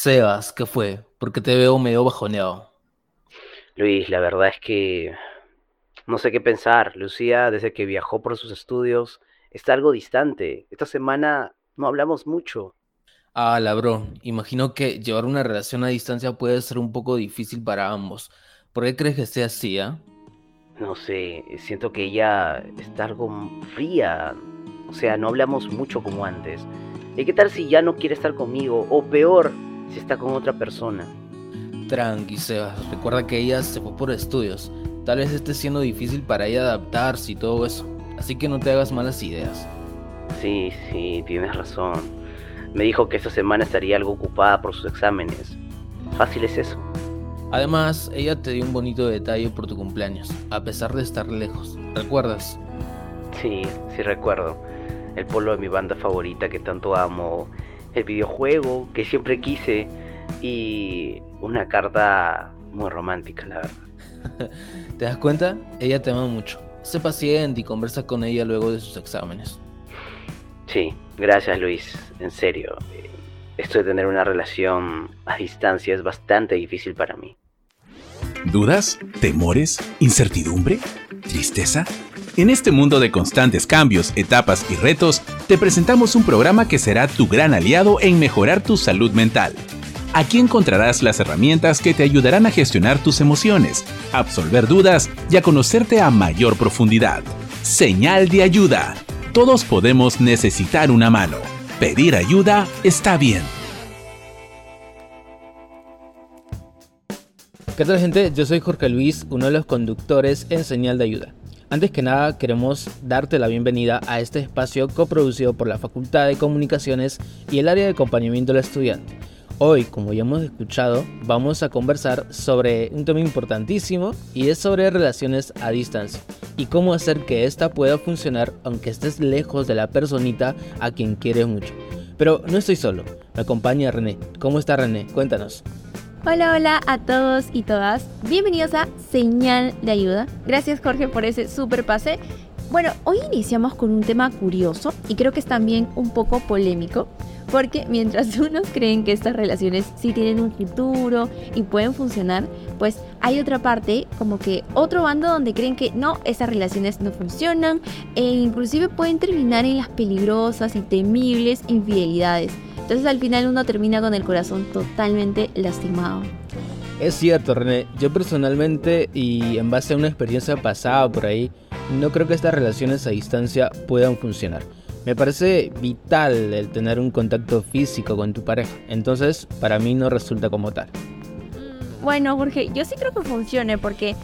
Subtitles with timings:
[0.00, 1.00] Sebas, ¿qué fue?
[1.18, 2.72] Porque te veo medio bajoneado.
[3.74, 5.12] Luis, la verdad es que
[6.06, 6.92] no sé qué pensar.
[6.94, 10.68] Lucía, desde que viajó por sus estudios, está algo distante.
[10.70, 12.76] Esta semana no hablamos mucho.
[13.34, 17.64] Ah, la bro, imagino que llevar una relación a distancia puede ser un poco difícil
[17.64, 18.30] para ambos.
[18.72, 19.98] ¿Por qué crees que sea así, ah?
[20.78, 24.36] No sé, siento que ella está algo fría.
[24.88, 26.64] O sea, no hablamos mucho como antes.
[27.16, 28.86] ¿Y qué tal si ya no quiere estar conmigo?
[28.90, 29.50] O peor,
[29.92, 31.06] si está con otra persona.
[31.88, 32.88] Tranqui, Sebas.
[32.90, 34.70] Recuerda que ella se fue por estudios.
[35.04, 37.86] Tal vez esté siendo difícil para ella adaptarse y todo eso.
[38.18, 39.66] Así que no te hagas malas ideas.
[40.40, 41.94] Sí, sí, tienes razón.
[42.74, 45.56] Me dijo que esta semana estaría algo ocupada por sus exámenes.
[46.16, 46.78] Fácil es eso.
[47.50, 51.78] Además, ella te dio un bonito detalle por tu cumpleaños, a pesar de estar lejos.
[51.94, 52.58] ¿Recuerdas?
[53.40, 53.62] Sí,
[53.96, 54.56] sí recuerdo.
[55.16, 57.48] El polo de mi banda favorita que tanto amo,
[57.98, 59.86] el videojuego que siempre quise
[60.40, 64.50] y una carta muy romántica, la verdad.
[64.98, 65.56] ¿Te das cuenta?
[65.80, 66.60] Ella te ama mucho.
[66.82, 69.58] Sé paciente y conversa con ella luego de sus exámenes.
[70.66, 72.76] Sí, gracias Luis, en serio.
[73.56, 77.36] Esto de tener una relación a distancia es bastante difícil para mí.
[78.44, 78.98] ¿Dudas?
[79.20, 79.78] ¿Temores?
[79.98, 80.78] ¿Incertidumbre?
[81.22, 81.84] ¿Tristeza?
[82.38, 87.08] En este mundo de constantes cambios, etapas y retos, te presentamos un programa que será
[87.08, 89.54] tu gran aliado en mejorar tu salud mental.
[90.12, 95.42] Aquí encontrarás las herramientas que te ayudarán a gestionar tus emociones, absolver dudas y a
[95.42, 97.24] conocerte a mayor profundidad.
[97.62, 98.94] Señal de ayuda.
[99.32, 101.38] Todos podemos necesitar una mano.
[101.80, 103.42] Pedir ayuda está bien.
[107.76, 108.30] ¿Qué tal gente?
[108.32, 111.34] Yo soy Jorge Luis, uno de los conductores en Señal de Ayuda.
[111.70, 116.36] Antes que nada, queremos darte la bienvenida a este espacio coproducido por la Facultad de
[116.36, 117.18] Comunicaciones
[117.50, 119.18] y el área de acompañamiento del estudiante.
[119.58, 124.88] Hoy, como ya hemos escuchado, vamos a conversar sobre un tema importantísimo y es sobre
[124.88, 126.22] relaciones a distancia
[126.56, 131.16] y cómo hacer que esta pueda funcionar aunque estés lejos de la personita a quien
[131.16, 131.74] quieres mucho.
[132.16, 133.04] Pero no estoy solo,
[133.34, 134.16] me acompaña René.
[134.38, 135.06] ¿Cómo está René?
[135.08, 135.62] Cuéntanos.
[136.30, 138.06] Hola, hola a todos y todas.
[138.28, 140.26] Bienvenidos a Señal de Ayuda.
[140.46, 142.18] Gracias Jorge por ese super pase.
[142.70, 147.08] Bueno, hoy iniciamos con un tema curioso y creo que es también un poco polémico,
[147.50, 152.46] porque mientras unos creen que estas relaciones sí tienen un futuro y pueden funcionar,
[152.78, 157.10] pues hay otra parte, como que otro bando donde creen que no, esas relaciones no
[157.10, 157.80] funcionan
[158.16, 162.52] e inclusive pueden terminar en las peligrosas y temibles infidelidades.
[162.88, 166.22] Entonces al final uno termina con el corazón totalmente lastimado.
[166.98, 167.86] Es cierto, René.
[167.98, 171.52] Yo personalmente y en base a una experiencia pasada por ahí,
[172.00, 174.62] no creo que estas relaciones a distancia puedan funcionar.
[175.04, 180.08] Me parece vital el tener un contacto físico con tu pareja, entonces para mí no
[180.08, 180.86] resulta como tal.
[180.86, 184.16] Mm, bueno, Jorge, yo sí creo que funcione porque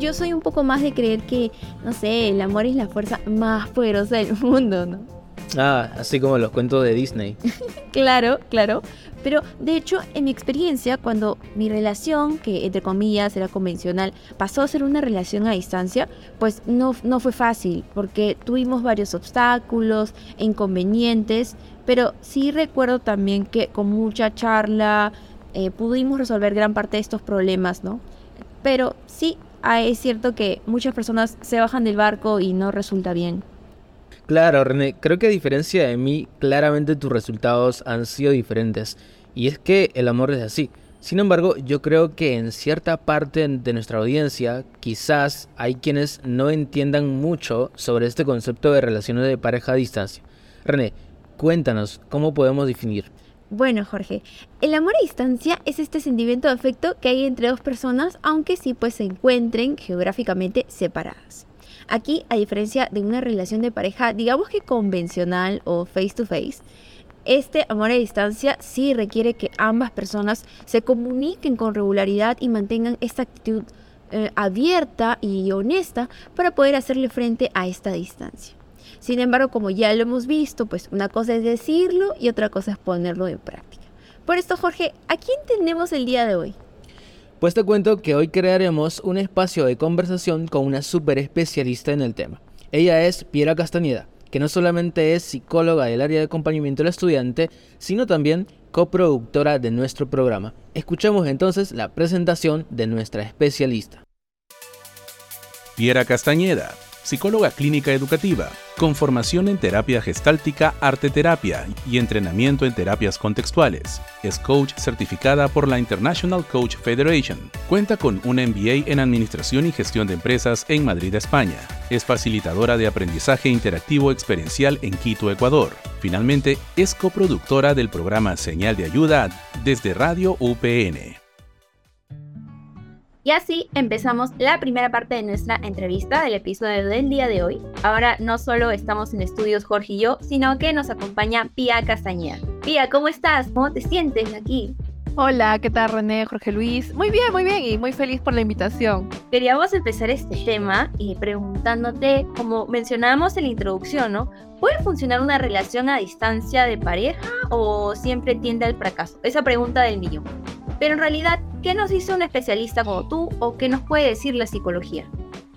[0.00, 1.50] yo soy un poco más de creer que,
[1.84, 5.17] no sé, el amor es la fuerza más poderosa del mundo, ¿no?
[5.56, 7.36] Ah, así como los cuentos de Disney.
[7.92, 8.82] claro, claro.
[9.22, 14.62] Pero de hecho, en mi experiencia, cuando mi relación, que entre comillas era convencional, pasó
[14.62, 16.08] a ser una relación a distancia,
[16.38, 23.68] pues no, no fue fácil, porque tuvimos varios obstáculos inconvenientes, pero sí recuerdo también que
[23.68, 25.12] con mucha charla
[25.54, 28.00] eh, pudimos resolver gran parte de estos problemas, ¿no?
[28.62, 33.12] Pero sí, ah, es cierto que muchas personas se bajan del barco y no resulta
[33.14, 33.42] bien.
[34.28, 38.98] Claro, René, creo que a diferencia de mí, claramente tus resultados han sido diferentes.
[39.34, 40.68] Y es que el amor es así.
[41.00, 46.50] Sin embargo, yo creo que en cierta parte de nuestra audiencia, quizás hay quienes no
[46.50, 50.22] entiendan mucho sobre este concepto de relaciones de pareja a distancia.
[50.62, 50.92] René,
[51.38, 53.06] cuéntanos, ¿cómo podemos definir?
[53.48, 54.22] Bueno, Jorge,
[54.60, 58.58] el amor a distancia es este sentimiento de afecto que hay entre dos personas, aunque
[58.58, 61.47] sí pues se encuentren geográficamente separadas.
[61.88, 66.58] Aquí, a diferencia de una relación de pareja, digamos que convencional o face to face,
[67.24, 72.98] este amor a distancia sí requiere que ambas personas se comuniquen con regularidad y mantengan
[73.00, 73.64] esta actitud
[74.10, 78.54] eh, abierta y honesta para poder hacerle frente a esta distancia.
[79.00, 82.72] Sin embargo, como ya lo hemos visto, pues una cosa es decirlo y otra cosa
[82.72, 83.84] es ponerlo en práctica.
[84.24, 86.54] Por esto, Jorge, ¿a quién tenemos el día de hoy?
[87.40, 92.02] Pues te cuento que hoy crearemos un espacio de conversación con una super especialista en
[92.02, 92.42] el tema.
[92.72, 97.48] Ella es Piera Castañeda, que no solamente es psicóloga del área de acompañamiento del estudiante,
[97.78, 100.52] sino también coproductora de nuestro programa.
[100.74, 104.02] Escuchemos entonces la presentación de nuestra especialista.
[105.76, 106.74] Piera Castañeda
[107.08, 114.02] psicóloga clínica educativa, con formación en terapia gestáltica, arte terapia y entrenamiento en terapias contextuales.
[114.22, 117.38] Es coach certificada por la International Coach Federation.
[117.68, 121.58] Cuenta con un MBA en Administración y Gestión de Empresas en Madrid, España.
[121.88, 125.74] Es facilitadora de aprendizaje interactivo experiencial en Quito, Ecuador.
[126.00, 129.30] Finalmente, es coproductora del programa Señal de Ayuda
[129.64, 131.17] desde Radio UPN.
[133.28, 137.60] Y así empezamos la primera parte de nuestra entrevista del episodio del día de hoy.
[137.82, 142.38] Ahora no solo estamos en estudios Jorge y yo, sino que nos acompaña Pía Castañeda.
[142.64, 143.48] Pía, ¿cómo estás?
[143.48, 144.74] ¿Cómo te sientes aquí?
[145.16, 146.94] Hola, ¿qué tal René, Jorge Luis?
[146.94, 149.10] Muy bien, muy bien y muy feliz por la invitación.
[149.30, 154.30] Queríamos empezar este tema y preguntándote, como mencionábamos en la introducción, ¿no?
[154.58, 159.20] ¿Puede funcionar una relación a distancia de pareja o siempre tiende al fracaso?
[159.22, 160.24] Esa pregunta del millón.
[160.78, 164.34] Pero en realidad, ¿qué nos dice un especialista como tú o qué nos puede decir
[164.34, 165.08] la psicología?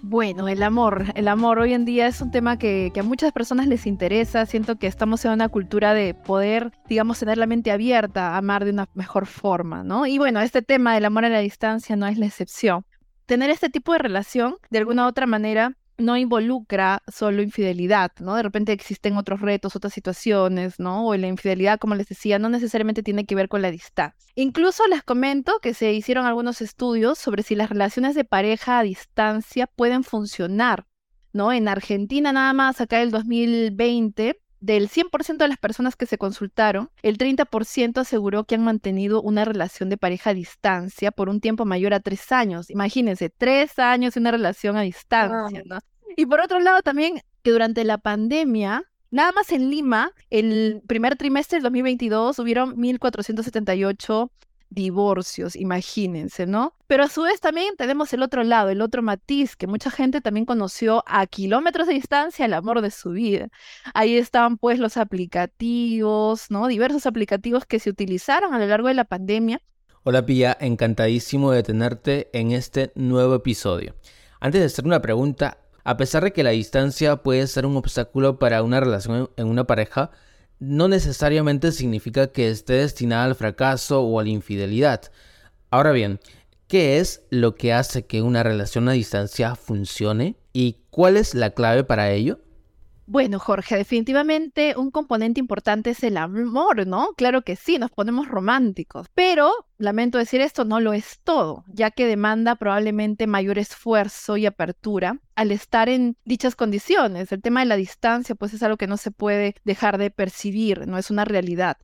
[0.02, 1.06] Bueno, el amor.
[1.16, 4.46] El amor hoy en día es un tema que, a muchas personas les interesa.
[4.46, 8.72] Siento que estamos en una cultura de poder, digamos, tener la mente abierta, amar de
[8.72, 10.06] una mejor forma, ¿no?
[10.06, 12.84] Y bueno, este tema del amor a la distancia no es la excepción.
[13.26, 18.36] Tener este tipo de relación, de alguna u otra manera, no involucra solo infidelidad, ¿no?
[18.36, 21.08] De repente existen otros retos, otras situaciones, ¿no?
[21.08, 24.32] O la infidelidad, como les decía, no necesariamente tiene que ver con la distancia.
[24.36, 28.84] Incluso les comento que se hicieron algunos estudios sobre si las relaciones de pareja a
[28.84, 30.88] distancia pueden funcionar,
[31.34, 31.54] ¿no?
[31.54, 36.92] En Argentina nada más, acá el 2020, del 100% de las personas que se consultaron,
[37.02, 41.66] el 30% aseguró que han mantenido una relación de pareja a distancia por un tiempo
[41.66, 42.70] mayor a tres años.
[42.70, 45.80] Imagínense, tres años de una relación a distancia, ¿no?
[46.16, 51.16] Y por otro lado también que durante la pandemia, nada más en Lima, el primer
[51.16, 54.30] trimestre del 2022 hubieron 1.478
[54.72, 56.74] divorcios, imagínense, ¿no?
[56.88, 60.22] Pero a su vez también tenemos el otro lado, el otro matiz, que mucha gente
[60.22, 63.50] también conoció a kilómetros de distancia el amor de su vida.
[63.94, 66.68] Ahí estaban pues los aplicativos, ¿no?
[66.68, 69.62] Diversos aplicativos que se utilizaron a lo largo de la pandemia.
[70.04, 73.94] Hola Pía, encantadísimo de tenerte en este nuevo episodio.
[74.40, 78.40] Antes de hacer una pregunta, a pesar de que la distancia puede ser un obstáculo
[78.40, 80.12] para una relación en una pareja,
[80.62, 85.02] no necesariamente significa que esté destinada al fracaso o a la infidelidad.
[85.72, 86.20] Ahora bien,
[86.68, 90.36] ¿qué es lo que hace que una relación a distancia funcione?
[90.54, 92.40] ¿Y cuál es la clave para ello?
[93.12, 97.10] Bueno, Jorge, definitivamente un componente importante es el amor, ¿no?
[97.18, 101.92] Claro que sí, nos ponemos románticos, pero lamento decir esto, no lo es todo, ya
[101.92, 107.34] que demanda probablemente mayor esfuerzo y apertura al estar en dichas condiciones.
[107.34, 110.88] El tema de la distancia, pues es algo que no se puede dejar de percibir,
[110.88, 111.76] no es una realidad.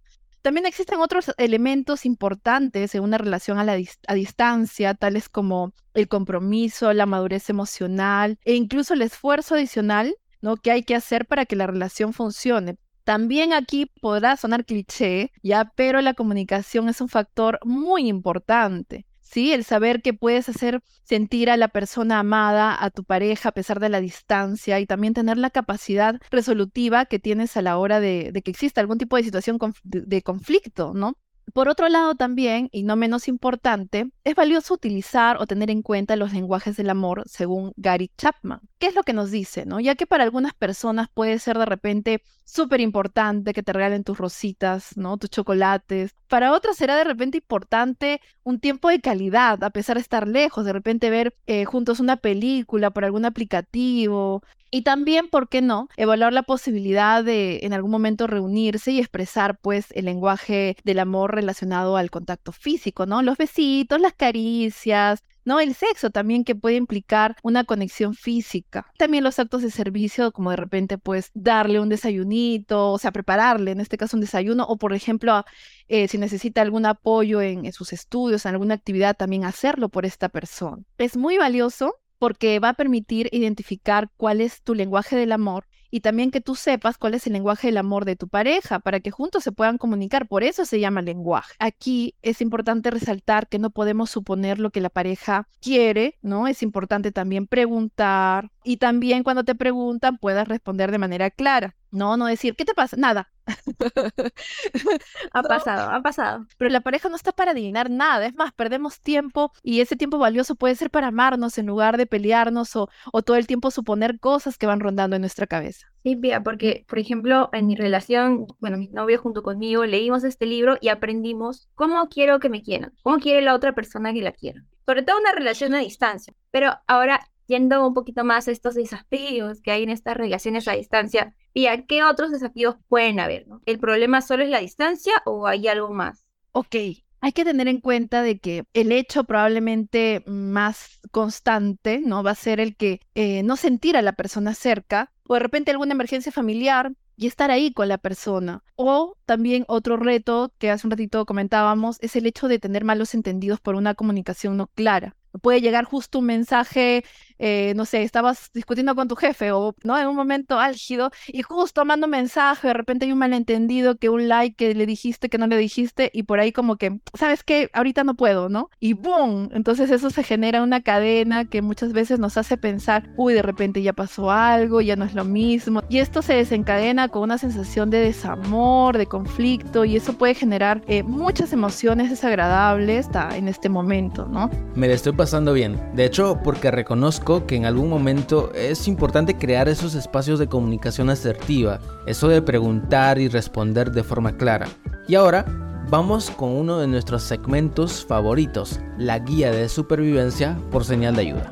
[0.41, 6.07] También existen otros elementos importantes en una relación a, la a distancia, tales como el
[6.07, 10.57] compromiso, la madurez emocional e incluso el esfuerzo adicional ¿no?
[10.57, 12.77] ¿Qué hay que hacer para que la relación funcione?
[13.03, 19.05] También aquí podrá sonar cliché, ya, pero la comunicación es un factor muy importante.
[19.21, 19.51] ¿Sí?
[19.51, 23.79] El saber que puedes hacer sentir a la persona amada, a tu pareja, a pesar
[23.81, 28.31] de la distancia, y también tener la capacidad resolutiva que tienes a la hora de,
[28.43, 31.17] que exista algún tipo de situación de conflicto, ¿no?
[31.53, 36.17] Por otro lado también, y no menos importante, es valioso utilizar o tener en cuenta
[36.17, 38.59] los lenguajes del amor según Gary Chapman.
[38.79, 39.65] ¿Qué es lo que nos dice?
[39.65, 39.79] ¿no?
[39.79, 44.17] Ya que para algunas personas puede ser de repente súper importante que te regalen tus
[44.17, 45.17] rositas, ¿no?
[45.17, 46.15] tus chocolates.
[46.27, 50.65] Para otras será de repente importante un tiempo de calidad, a pesar de estar lejos,
[50.65, 55.87] de repente ver eh, juntos una película por algún aplicativo, y también, ¿por qué no?,
[55.95, 61.35] evaluar la posibilidad de en algún momento reunirse y expresar pues el lenguaje del amor
[61.35, 63.21] relacionado al contacto físico, ¿no?
[63.21, 65.61] Los besitos, las caricias, ¿no?
[65.61, 68.91] El sexo también que puede implicar una conexión física.
[68.97, 73.71] También los actos de servicio, como de repente, pues, darle un desayunito, o sea, prepararle,
[73.71, 75.45] en este caso, un desayuno, o por ejemplo,
[75.87, 80.05] eh, si necesita algún apoyo en, en sus estudios, en alguna actividad, también hacerlo por
[80.05, 80.83] esta persona.
[80.97, 86.01] Es muy valioso porque va a permitir identificar cuál es tu lenguaje del amor y
[86.01, 89.11] también que tú sepas cuál es el lenguaje del amor de tu pareja para que
[89.11, 90.27] juntos se puedan comunicar.
[90.27, 91.53] Por eso se llama lenguaje.
[91.59, 96.47] Aquí es importante resaltar que no podemos suponer lo que la pareja quiere, ¿no?
[96.47, 101.75] Es importante también preguntar y también cuando te preguntan puedas responder de manera clara.
[101.91, 102.97] No, no decir, ¿qué te pasa?
[102.97, 103.31] Nada.
[105.31, 106.45] ha pasado, ha pasado.
[106.57, 108.25] Pero la pareja no está para adivinar nada.
[108.25, 112.05] Es más, perdemos tiempo y ese tiempo valioso puede ser para amarnos en lugar de
[112.05, 115.87] pelearnos o, o todo el tiempo suponer cosas que van rondando en nuestra cabeza.
[116.03, 120.77] Sí, porque, por ejemplo, en mi relación, bueno, mi novio junto conmigo, leímos este libro
[120.79, 124.63] y aprendimos cómo quiero que me quieran, cómo quiere la otra persona que la quiera.
[124.85, 126.33] Sobre todo una relación a distancia.
[126.49, 130.73] Pero ahora yendo un poquito más a estos desafíos que hay en estas relaciones a
[130.73, 133.47] distancia, Pía, ¿qué otros desafíos pueden haber?
[133.47, 133.63] ¿no?
[133.65, 136.23] ¿El problema solo es la distancia o hay algo más?
[136.51, 136.75] Ok,
[137.19, 142.21] hay que tener en cuenta de que el hecho probablemente más constante, ¿no?
[142.21, 145.71] Va a ser el que eh, no sentir a la persona cerca o de repente
[145.71, 148.63] alguna emergencia familiar y estar ahí con la persona.
[148.75, 153.15] O también otro reto que hace un ratito comentábamos es el hecho de tener malos
[153.15, 155.15] entendidos por una comunicación no clara.
[155.41, 157.03] Puede llegar justo un mensaje
[157.39, 159.97] eh, no sé, estabas discutiendo con tu jefe o, ¿no?
[159.97, 164.27] En un momento álgido y justo mando mensaje, de repente hay un malentendido, que un
[164.27, 167.69] like que le dijiste, que no le dijiste y por ahí como que, ¿sabes qué?
[167.73, 168.69] Ahorita no puedo, ¿no?
[168.79, 169.49] Y ¡boom!
[169.53, 173.81] Entonces eso se genera una cadena que muchas veces nos hace pensar, uy, de repente
[173.81, 175.81] ya pasó algo, ya no es lo mismo.
[175.89, 180.81] Y esto se desencadena con una sensación de desamor, de conflicto y eso puede generar
[180.87, 184.49] eh, muchas emociones desagradables en este momento, ¿no?
[184.75, 185.79] Me lo estoy pasando bien.
[185.95, 191.09] De hecho, porque reconozco que en algún momento es importante crear esos espacios de comunicación
[191.09, 194.67] asertiva, eso de preguntar y responder de forma clara.
[195.09, 195.45] Y ahora
[195.89, 201.51] vamos con uno de nuestros segmentos favoritos, la guía de supervivencia por señal de ayuda.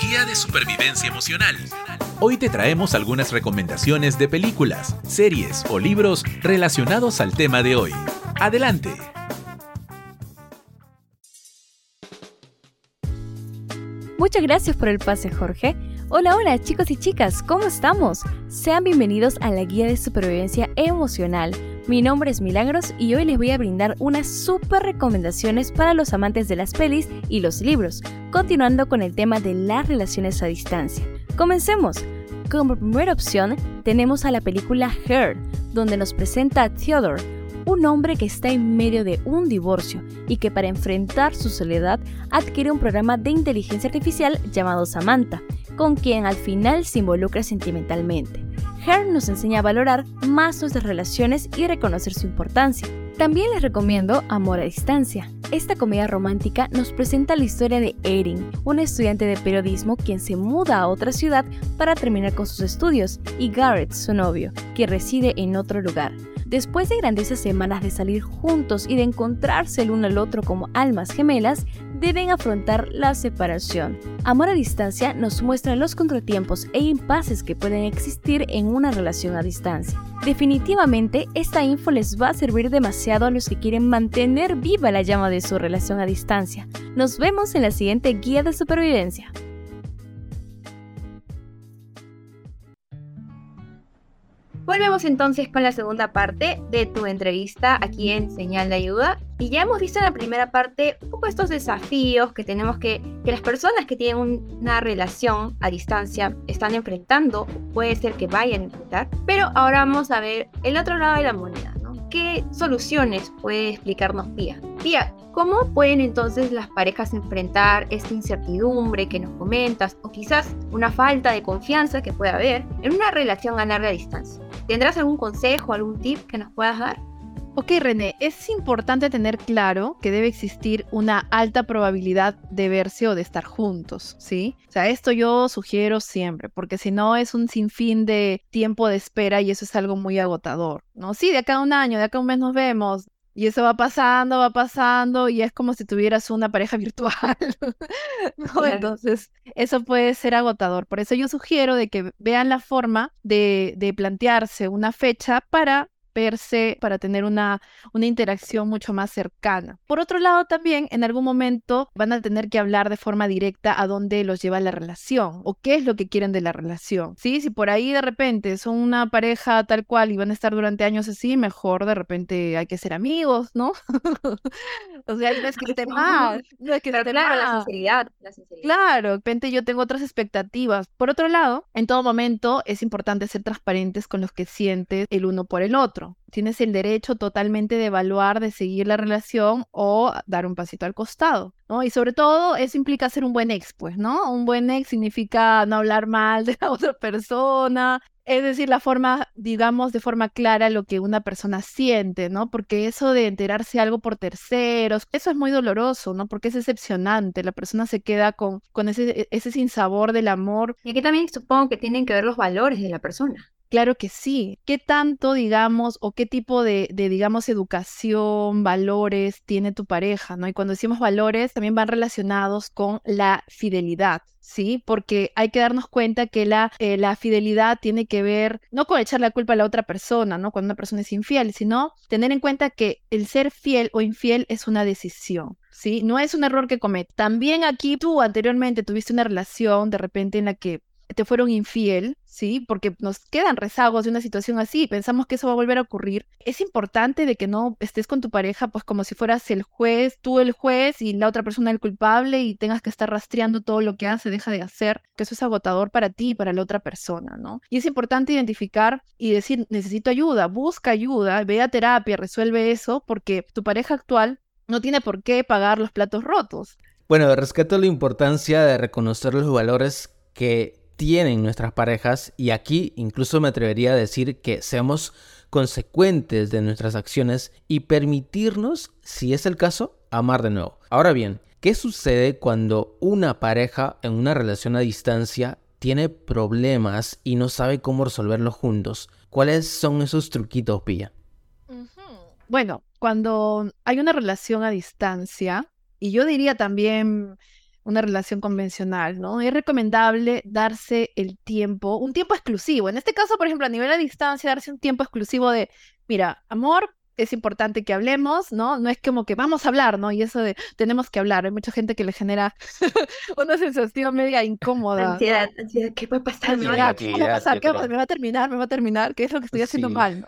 [0.00, 1.56] Guía de supervivencia emocional.
[2.20, 7.92] Hoy te traemos algunas recomendaciones de películas, series o libros relacionados al tema de hoy.
[8.38, 8.94] Adelante.
[14.16, 15.74] Muchas gracias por el pase, Jorge.
[16.08, 18.20] Hola, hola chicos y chicas, ¿cómo estamos?
[18.46, 21.50] Sean bienvenidos a la guía de supervivencia emocional.
[21.88, 26.12] Mi nombre es Milagros y hoy les voy a brindar unas super recomendaciones para los
[26.12, 30.46] amantes de las pelis y los libros, continuando con el tema de las relaciones a
[30.46, 31.04] distancia.
[31.36, 32.04] Comencemos.
[32.50, 35.36] Como primera opción tenemos a la película Her,
[35.72, 37.20] donde nos presenta a Theodore,
[37.66, 42.00] un hombre que está en medio de un divorcio y que para enfrentar su soledad
[42.30, 45.42] adquiere un programa de inteligencia artificial llamado Samantha,
[45.76, 48.44] con quien al final se involucra sentimentalmente.
[48.86, 52.88] Her nos enseña a valorar más nuestras relaciones y reconocer su importancia.
[53.18, 55.30] También les recomiendo Amor a Distancia.
[55.52, 60.34] Esta comedia romántica nos presenta la historia de Erin, un estudiante de periodismo quien se
[60.34, 61.44] muda a otra ciudad
[61.78, 66.12] para terminar con sus estudios, y Garrett, su novio, que reside en otro lugar.
[66.44, 70.68] Después de grandiosas semanas de salir juntos y de encontrarse el uno al otro como
[70.74, 71.66] almas gemelas,
[72.00, 73.96] deben afrontar la separación.
[74.24, 79.36] Amor a distancia nos muestra los contratiempos e impases que pueden existir en una relación
[79.36, 79.98] a distancia.
[80.24, 85.02] Definitivamente, esta info les va a servir demasiado a los que quieren mantener viva la
[85.02, 86.66] llama de su relación a distancia.
[86.96, 89.30] Nos vemos en la siguiente guía de supervivencia.
[94.66, 99.20] Volvemos entonces con la segunda parte de tu entrevista aquí en Señal de Ayuda.
[99.38, 103.02] Y ya hemos visto en la primera parte un poco estos desafíos que tenemos que,
[103.26, 108.62] que las personas que tienen una relación a distancia están enfrentando, puede ser que vayan
[108.62, 109.08] a enfrentar.
[109.26, 112.08] Pero ahora vamos a ver el otro lado de la moneda, ¿no?
[112.08, 114.58] ¿Qué soluciones puede explicarnos Pía?
[114.82, 120.90] Pía, ¿cómo pueden entonces las parejas enfrentar esta incertidumbre que nos comentas o quizás una
[120.90, 124.43] falta de confianza que pueda haber en una relación a larga distancia?
[124.66, 126.98] ¿Tendrás algún consejo, algún tip que nos puedas dar?
[127.56, 133.14] Ok, René, es importante tener claro que debe existir una alta probabilidad de verse o
[133.14, 134.56] de estar juntos, ¿sí?
[134.68, 138.96] O sea, esto yo sugiero siempre, porque si no es un sinfín de tiempo de
[138.96, 141.14] espera y eso es algo muy agotador, ¿no?
[141.14, 143.62] Sí, de acá a un año, de acá a un mes nos vemos, y eso
[143.62, 147.36] va pasando, va pasando, y es como si tuvieras una pareja virtual.
[148.64, 150.86] Entonces, eso puede ser agotador.
[150.86, 155.90] Por eso yo sugiero de que vean la forma de, de plantearse una fecha para
[156.80, 157.60] para tener una,
[157.92, 159.78] una interacción mucho más cercana.
[159.86, 163.78] Por otro lado, también en algún momento van a tener que hablar de forma directa
[163.78, 167.14] a dónde los lleva la relación o qué es lo que quieren de la relación.
[167.16, 167.40] ¿sí?
[167.40, 170.84] Si por ahí de repente son una pareja tal cual y van a estar durante
[170.84, 173.72] años así, mejor de repente hay que ser amigos, ¿no?
[175.06, 178.32] o sea, no es que esté mal, no es que esté claro, La sinceridad, la
[178.32, 178.62] sinceridad.
[178.62, 180.86] Claro, de repente yo tengo otras expectativas.
[180.96, 185.24] Por otro lado, en todo momento es importante ser transparentes con los que sientes el
[185.24, 186.03] uno por el otro.
[186.30, 190.94] Tienes el derecho totalmente de evaluar, de seguir la relación o dar un pasito al
[190.94, 191.82] costado, ¿no?
[191.82, 194.32] Y sobre todo eso implica ser un buen ex, pues, ¿no?
[194.32, 199.28] Un buen ex significa no hablar mal de la otra persona, es decir, la forma,
[199.34, 202.50] digamos, de forma clara lo que una persona siente, ¿no?
[202.50, 206.26] Porque eso de enterarse algo por terceros, eso es muy doloroso, ¿no?
[206.26, 210.76] Porque es decepcionante, la persona se queda con, ese, ese sinsabor del amor.
[210.84, 213.52] Y aquí también supongo que tienen que ver los valores de la persona.
[213.74, 214.60] Claro que sí.
[214.64, 220.46] ¿Qué tanto, digamos, o qué tipo de, digamos, educación, valores tiene tu pareja, ¿no?
[220.46, 224.22] Y cuando decimos valores, también van relacionados con la fidelidad.
[224.38, 224.80] ¿sí?
[224.86, 229.00] Porque hay que darnos cuenta que la, eh, la fidelidad tiene que ver no con
[229.00, 230.52] echar la culpa a la otra persona, ¿no?
[230.52, 234.46] Cuando una persona es infiel, sino tener en cuenta que el ser fiel o infiel
[234.48, 235.56] es una decisión.
[235.72, 236.02] ¿Sí?
[236.04, 237.12] No es un error que comete.
[237.16, 240.82] También aquí tú anteriormente tuviste una relación de repente en la que
[241.14, 242.60] te fueron infiel, ¿sí?
[242.60, 245.82] Porque nos quedan rezagos de una situación así, pensamos que eso va a volver a
[245.82, 246.26] ocurrir.
[246.40, 250.18] Es importante de que no estés con tu pareja pues como si fueras el juez,
[250.20, 253.80] tú el juez y la otra persona el culpable y tengas que estar rastreando todo
[253.80, 256.62] lo que hace, deja de hacer, que eso es agotador para ti y para la
[256.62, 257.60] otra persona, ¿no?
[257.70, 263.04] Y es importante identificar y decir, necesito ayuda, busca ayuda, ve a terapia, resuelve eso,
[263.06, 266.78] porque tu pareja actual no tiene por qué pagar los platos rotos.
[267.08, 273.40] Bueno, rescato la importancia de reconocer los valores que tienen nuestras parejas y aquí incluso
[273.40, 275.12] me atrevería a decir que seamos
[275.50, 280.78] consecuentes de nuestras acciones y permitirnos, si es el caso, amar de nuevo.
[280.90, 287.36] Ahora bien, ¿qué sucede cuando una pareja en una relación a distancia tiene problemas y
[287.36, 289.10] no sabe cómo resolverlos juntos?
[289.30, 291.12] ¿Cuáles son esos truquitos, Pilla?
[292.48, 297.38] Bueno, cuando hay una relación a distancia, y yo diría también
[297.84, 299.40] una relación convencional, ¿no?
[299.40, 302.88] Es recomendable darse el tiempo, un tiempo exclusivo.
[302.88, 305.70] En este caso, por ejemplo, a nivel de distancia, darse un tiempo exclusivo de,
[306.08, 308.78] mira, amor, es importante que hablemos, ¿no?
[308.78, 310.10] No es como que vamos a hablar, ¿no?
[310.10, 311.44] Y eso de tenemos que hablar.
[311.44, 312.54] Hay mucha gente que le genera
[313.36, 315.12] una sensación media incómoda.
[315.12, 316.58] Ansiedad, ansiedad, ¿qué puede pasar?
[316.58, 317.60] ¿Qué va a pasar?
[317.60, 319.90] ¿Qué Me va a terminar, me va a terminar, ¿qué es lo que estoy haciendo
[319.90, 320.26] mal?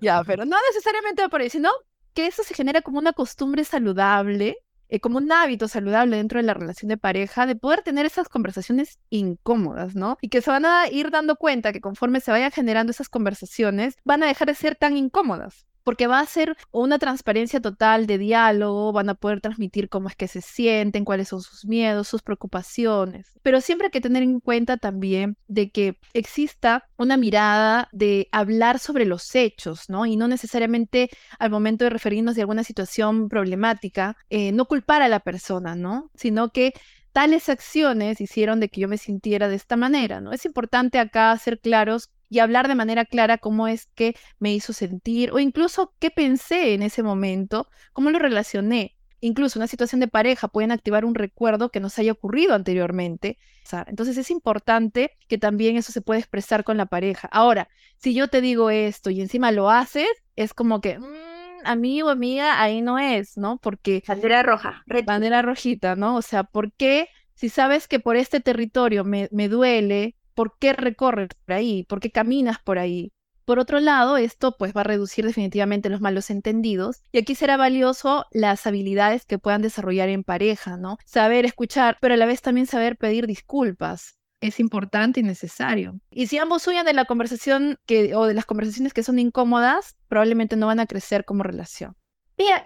[0.00, 1.70] ya, pero no necesariamente va por ahí, sino
[2.14, 4.56] que eso se genera como una costumbre saludable
[4.88, 8.28] eh, como un hábito saludable dentro de la relación de pareja, de poder tener esas
[8.28, 10.18] conversaciones incómodas, ¿no?
[10.20, 13.96] Y que se van a ir dando cuenta que conforme se vayan generando esas conversaciones,
[14.04, 18.18] van a dejar de ser tan incómodas porque va a ser una transparencia total de
[18.18, 22.22] diálogo, van a poder transmitir cómo es que se sienten, cuáles son sus miedos, sus
[22.22, 23.32] preocupaciones.
[23.42, 28.78] Pero siempre hay que tener en cuenta también de que exista una mirada de hablar
[28.78, 30.06] sobre los hechos, ¿no?
[30.06, 35.08] Y no necesariamente al momento de referirnos de alguna situación problemática, eh, no culpar a
[35.08, 36.10] la persona, ¿no?
[36.14, 36.72] Sino que
[37.12, 40.32] tales acciones hicieron de que yo me sintiera de esta manera, ¿no?
[40.32, 44.72] Es importante acá ser claros y hablar de manera clara cómo es que me hizo
[44.72, 48.96] sentir o incluso qué pensé en ese momento, cómo lo relacioné.
[49.20, 53.38] Incluso una situación de pareja pueden activar un recuerdo que nos haya ocurrido anteriormente.
[53.86, 57.28] Entonces es importante que también eso se pueda expresar con la pareja.
[57.32, 62.10] Ahora, si yo te digo esto y encima lo haces, es como que, mm, amigo,
[62.10, 63.56] amiga, ahí no es, ¿no?
[63.56, 64.02] Porque...
[64.06, 64.84] Bandera roja.
[65.06, 66.16] Bandera rojita, ¿no?
[66.16, 70.72] O sea, ¿por qué si sabes que por este territorio me, me duele, ¿Por qué
[70.72, 71.84] recorres por ahí?
[71.84, 73.12] ¿Por qué caminas por ahí?
[73.44, 77.58] Por otro lado, esto pues va a reducir definitivamente los malos entendidos y aquí será
[77.58, 80.96] valioso las habilidades que puedan desarrollar en pareja, ¿no?
[81.04, 84.16] Saber escuchar, pero a la vez también saber pedir disculpas.
[84.40, 86.00] Es importante y necesario.
[86.10, 87.78] Y si ambos huyen de la conversación
[88.14, 91.96] o de las conversaciones que son incómodas, probablemente no van a crecer como relación.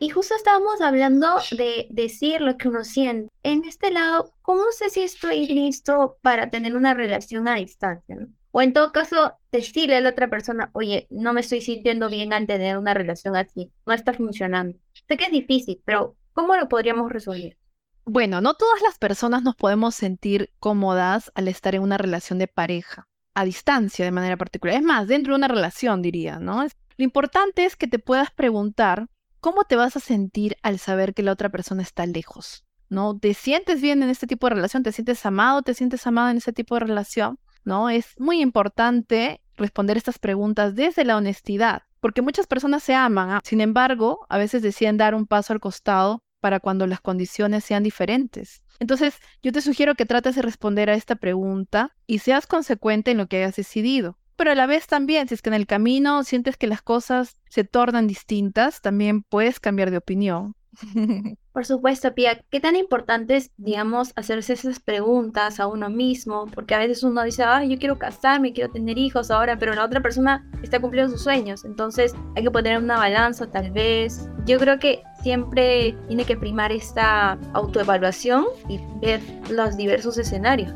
[0.01, 3.31] Y justo estábamos hablando de decir lo que uno siente.
[3.43, 8.17] En este lado, ¿cómo sé si estoy listo para tener una relación a distancia?
[8.51, 12.33] O en todo caso, decirle a la otra persona, oye, no me estoy sintiendo bien
[12.33, 14.79] al tener una relación así, no está funcionando.
[15.07, 17.57] Sé que es difícil, pero ¿cómo lo podríamos resolver?
[18.05, 22.49] Bueno, no todas las personas nos podemos sentir cómodas al estar en una relación de
[22.49, 24.77] pareja, a distancia de manera particular.
[24.77, 26.65] Es más, dentro de una relación, diría, ¿no?
[26.65, 29.09] Lo importante es que te puedas preguntar
[29.41, 32.65] ¿cómo te vas a sentir al saber que la otra persona está lejos?
[32.89, 33.19] ¿No?
[33.19, 34.83] ¿Te sientes bien en este tipo de relación?
[34.83, 35.63] ¿Te sientes amado?
[35.63, 37.39] ¿Te sientes amado en este tipo de relación?
[37.65, 37.91] ¿No?
[37.91, 43.41] Es muy importante responder estas preguntas desde la honestidad, porque muchas personas se aman, ¿ah?
[43.45, 47.83] sin embargo, a veces deciden dar un paso al costado para cuando las condiciones sean
[47.83, 48.63] diferentes.
[48.79, 53.19] Entonces, yo te sugiero que trates de responder a esta pregunta y seas consecuente en
[53.19, 56.23] lo que hayas decidido pero a la vez también, si es que en el camino
[56.23, 60.55] sientes que las cosas se tornan distintas, también puedes cambiar de opinión.
[61.53, 66.47] Por supuesto, Pia, ¿qué tan importante es, digamos, hacerse esas preguntas a uno mismo?
[66.55, 69.85] Porque a veces uno dice, ah, yo quiero casarme, quiero tener hijos ahora, pero la
[69.85, 71.65] otra persona está cumpliendo sus sueños.
[71.65, 74.29] Entonces hay que poner una balanza, tal vez.
[74.47, 79.21] Yo creo que siempre tiene que primar esta autoevaluación y ver
[79.51, 80.73] los diversos escenarios.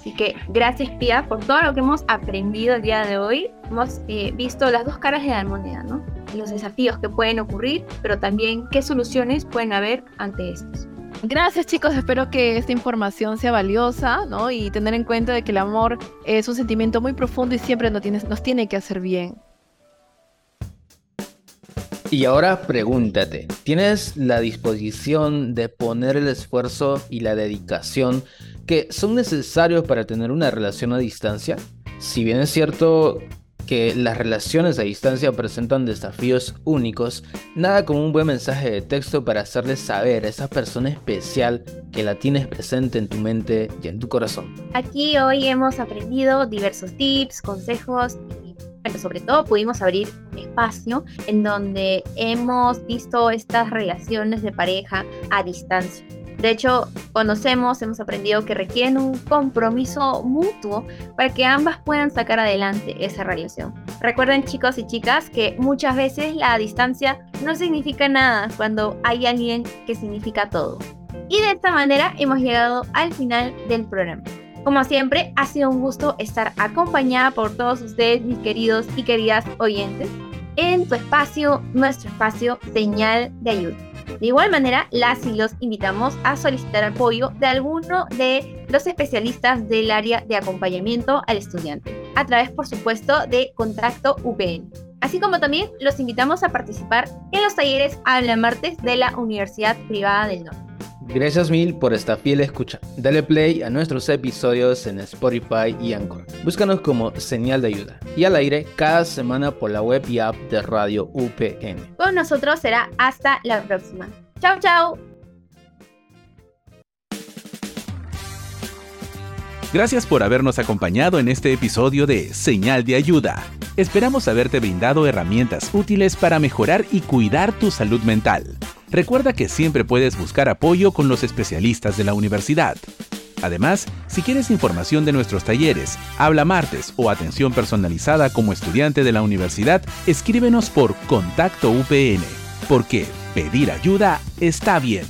[0.00, 3.50] Así que gracias Pia por todo lo que hemos aprendido el día de hoy.
[3.70, 6.02] Hemos eh, visto las dos caras de la moneda, ¿no?
[6.34, 10.88] Los desafíos que pueden ocurrir, pero también qué soluciones pueden haber ante estos.
[11.22, 14.50] Gracias chicos, espero que esta información sea valiosa, ¿no?
[14.50, 17.90] Y tener en cuenta de que el amor es un sentimiento muy profundo y siempre
[17.90, 19.36] nos tiene, nos tiene que hacer bien.
[22.10, 28.24] Y ahora pregúntate, ¿tienes la disposición de poner el esfuerzo y la dedicación
[28.70, 31.56] que son necesarios para tener una relación a distancia?
[31.98, 33.18] Si bien es cierto
[33.66, 37.24] que las relaciones a distancia presentan desafíos únicos,
[37.56, 42.04] nada como un buen mensaje de texto para hacerles saber a esa persona especial que
[42.04, 44.54] la tienes presente en tu mente y en tu corazón.
[44.72, 48.54] Aquí hoy hemos aprendido diversos tips, consejos y
[48.84, 55.04] pero sobre todo pudimos abrir un espacio en donde hemos visto estas relaciones de pareja
[55.30, 56.06] a distancia.
[56.40, 62.38] De hecho, conocemos, hemos aprendido que requieren un compromiso mutuo para que ambas puedan sacar
[62.38, 63.74] adelante esa relación.
[64.00, 69.64] Recuerden chicos y chicas que muchas veces la distancia no significa nada cuando hay alguien
[69.86, 70.78] que significa todo.
[71.28, 74.22] Y de esta manera hemos llegado al final del programa.
[74.64, 79.44] Como siempre, ha sido un gusto estar acompañada por todos ustedes, mis queridos y queridas
[79.58, 80.08] oyentes,
[80.60, 83.76] en tu espacio, nuestro espacio, señal de ayuda.
[84.20, 89.66] De igual manera, las y los invitamos a solicitar apoyo de alguno de los especialistas
[89.68, 94.70] del área de acompañamiento al estudiante, a través, por supuesto, de Contacto UPN.
[95.00, 99.76] Así como también los invitamos a participar en los talleres Habla Martes de la Universidad
[99.88, 100.69] Privada del Norte.
[101.00, 102.78] Gracias mil por esta fiel escucha.
[102.96, 106.24] Dale play a nuestros episodios en Spotify y Anchor.
[106.44, 110.36] Búscanos como señal de ayuda y al aire cada semana por la web y app
[110.50, 111.96] de Radio UPN.
[111.96, 114.08] Con nosotros será hasta la próxima.
[114.40, 115.09] Chao, chao.
[119.72, 123.40] Gracias por habernos acompañado en este episodio de Señal de Ayuda.
[123.76, 128.58] Esperamos haberte brindado herramientas útiles para mejorar y cuidar tu salud mental.
[128.90, 132.76] Recuerda que siempre puedes buscar apoyo con los especialistas de la universidad.
[133.42, 139.12] Además, si quieres información de nuestros talleres, habla martes o atención personalizada como estudiante de
[139.12, 142.24] la universidad, escríbenos por Contacto UPN,
[142.68, 145.06] porque pedir ayuda está bien.